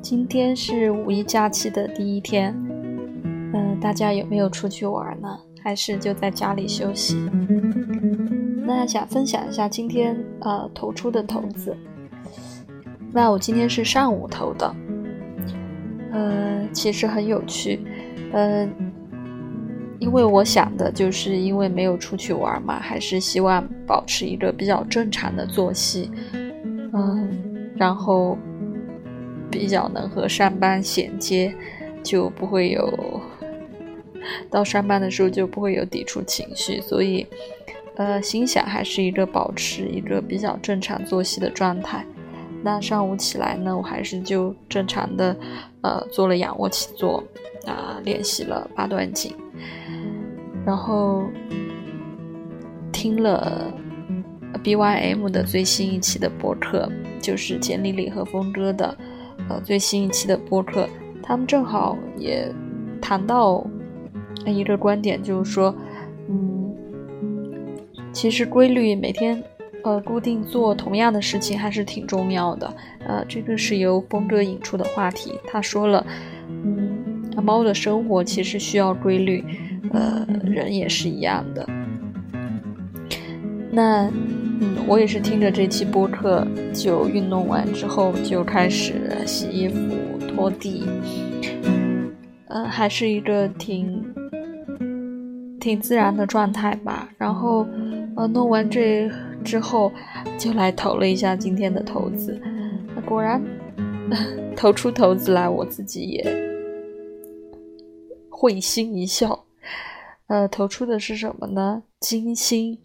[0.00, 2.54] 今天是五一假期的第一天，
[3.52, 5.28] 嗯，大家有没有出去玩呢？
[5.62, 7.16] 还是就在家里休息？
[8.64, 11.76] 那想分享一下今天呃投出的投子。
[13.12, 14.74] 那我今天是上午投的，
[16.12, 17.80] 呃，其实很有趣，
[18.32, 18.70] 嗯，
[19.98, 26.10] 因为我想的就是因为没有出去玩嘛，还是希望保持一个比较正常的作息，
[26.92, 27.28] 嗯，
[27.76, 28.38] 然后
[29.50, 31.54] 比较能和上班衔接，
[32.02, 33.20] 就不会有
[34.50, 37.26] 到上班的时候就不会有抵触情绪，所以，
[37.96, 42.04] 呃，心想还是一个保持一个比较正常作息的状态。
[42.62, 45.36] 那上午起来呢，我还是就正常的，
[45.82, 47.22] 呃，做了仰卧起坐，
[47.66, 49.32] 啊，练习了八段锦，
[50.66, 51.24] 然后
[52.92, 53.72] 听了
[54.64, 56.90] BYM 的最新一期的播客，
[57.20, 58.98] 就是简丽丽和峰哥的，
[59.48, 60.88] 呃，最新一期的播客，
[61.22, 62.52] 他们正好也
[63.00, 63.66] 谈到
[64.46, 65.74] 一个观点，就是说，
[66.28, 66.74] 嗯，
[68.12, 69.42] 其实规律每天。
[69.84, 72.74] 呃，固定做同样的事情还是挺重要的。
[73.06, 75.38] 呃，这个是由峰哥引出的话题。
[75.46, 76.04] 他说了，
[76.48, 79.42] 嗯，猫的生活其实需要规律，
[79.92, 81.64] 呃，人也是一样的。
[83.70, 84.10] 那，
[84.60, 88.94] 嗯，我也是听着这期播客，就运动完之后就开始
[89.26, 89.76] 洗衣服、
[90.26, 90.86] 拖地，
[92.48, 94.04] 嗯，还是一个挺
[95.60, 97.08] 挺自然的状态吧。
[97.18, 97.66] 然后，
[98.16, 99.10] 呃，弄完这。
[99.44, 99.90] 之后
[100.36, 102.38] 就来投了一下今天的投资，
[102.94, 103.40] 那果然
[104.56, 106.24] 投出投资来，我自己也
[108.28, 109.44] 会心一笑。
[110.26, 111.84] 呃，投出的是什么呢？
[112.00, 112.76] 金星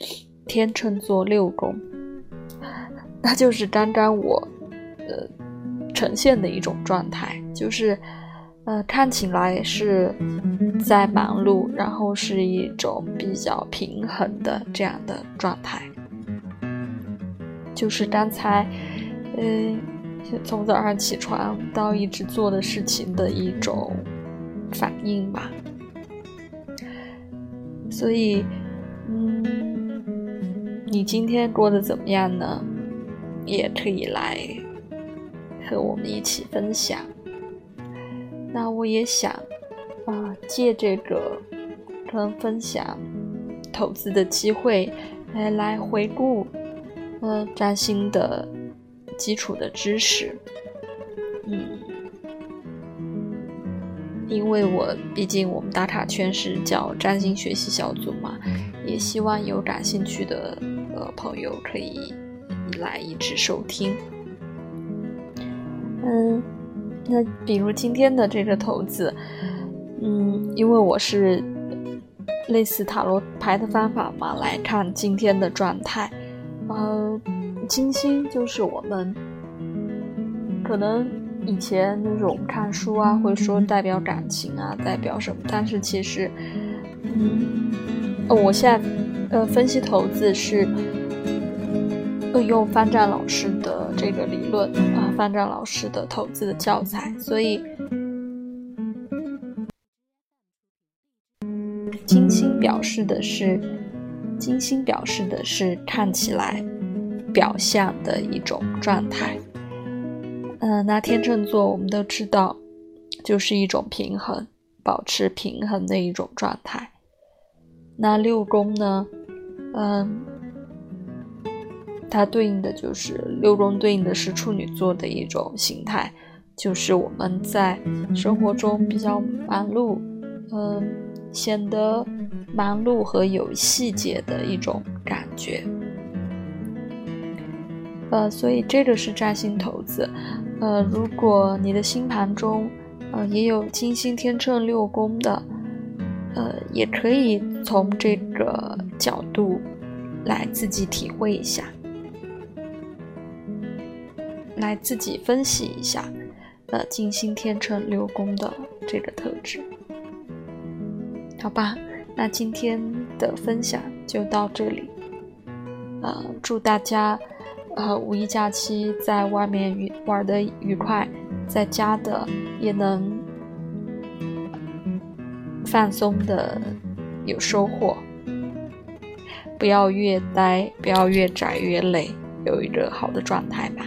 [0.45, 1.75] 天秤座六宫，
[3.21, 4.47] 那就是刚刚我
[4.99, 5.27] 呃
[5.93, 7.97] 呈现的一种状态，就是
[8.65, 10.13] 呃看起来是
[10.85, 15.81] 在忙碌，然后是一种比较平衡的这样的状态。
[17.73, 18.67] 就是刚才，
[19.37, 19.79] 嗯，
[20.43, 23.91] 从早上起床到一直做的事情的一种
[24.71, 25.49] 反应吧。
[27.89, 28.45] 所以，
[29.09, 29.32] 嗯，
[30.93, 32.63] 你今天过得怎么样呢？
[33.47, 34.37] 也可以来
[35.67, 36.99] 和我们一起分享。
[38.53, 39.31] 那我也想
[40.05, 41.41] 啊，借这个
[42.07, 42.95] 跟分享
[43.71, 44.93] 投资的机会，
[45.33, 46.45] 来来回顾。
[47.21, 48.47] 呃，占星的
[49.17, 50.37] 基础的知识，
[51.47, 51.79] 嗯，
[54.27, 58.37] 因为我毕竟我们打卡圈是叫占星学习小组嘛，
[58.85, 60.55] 也希望有感兴趣的
[60.95, 62.13] 呃朋友可以
[62.79, 63.95] 来一直收听。
[66.05, 66.41] 嗯，
[67.07, 69.13] 那比如今天的这个投资，
[70.01, 71.43] 嗯，因为我是
[72.49, 76.11] 类似塔罗牌的方法嘛，来看今天的状态。
[76.67, 77.21] 呃，
[77.67, 79.13] 金星就是我们
[80.63, 81.07] 可能
[81.45, 85.41] 以前那种看书啊，会说代表感情啊，代表什么？
[85.47, 86.29] 但是其实，
[87.03, 87.71] 嗯，
[88.27, 88.89] 我现在
[89.33, 90.67] 呃分析投资是
[92.47, 97.63] 用方丈老师的这个理论啊，方丈老师的投资的教材，所以
[102.05, 103.59] 金星表示的是。
[104.39, 106.61] 金星表示的是看起来
[107.33, 109.39] 表象的一种状态。
[110.59, 112.57] 嗯，那天秤座我们都知道，
[113.23, 114.45] 就是一种平衡，
[114.83, 116.91] 保持平衡的一种状态。
[117.95, 119.05] 那六宫呢？
[119.75, 120.21] 嗯，
[122.09, 126.11] 它对应的就是六宫对应的是处女座的一种形态，
[126.55, 127.79] 就是我们在
[128.15, 129.97] 生活中比较忙碌，
[130.51, 130.83] 嗯，
[131.31, 132.05] 显得。
[132.55, 135.63] 忙碌和有细节的一种感觉，
[138.11, 140.07] 呃，所以这个是占星投资，
[140.61, 142.69] 呃，如果你的星盘中，
[143.11, 145.41] 呃，也有金星天秤六宫的，
[146.35, 149.61] 呃，也可以从这个角度
[150.25, 151.63] 来自己体会一下，
[154.57, 156.05] 来自己分析一下，
[156.67, 158.51] 呃，金星天秤六宫的
[158.87, 159.61] 这个特质，
[161.41, 161.75] 好吧？
[162.15, 162.79] 那今天
[163.17, 164.89] 的分享就到这里，
[166.01, 167.19] 呃，祝大家，
[167.75, 171.09] 呃，五一假期在外面愉玩的愉快，
[171.47, 172.27] 在家的
[172.59, 173.19] 也能
[175.73, 176.61] 放松的
[177.25, 177.97] 有收获，
[179.57, 182.11] 不要越呆，不要越宅越累，
[182.45, 183.83] 有一个好的状态吧。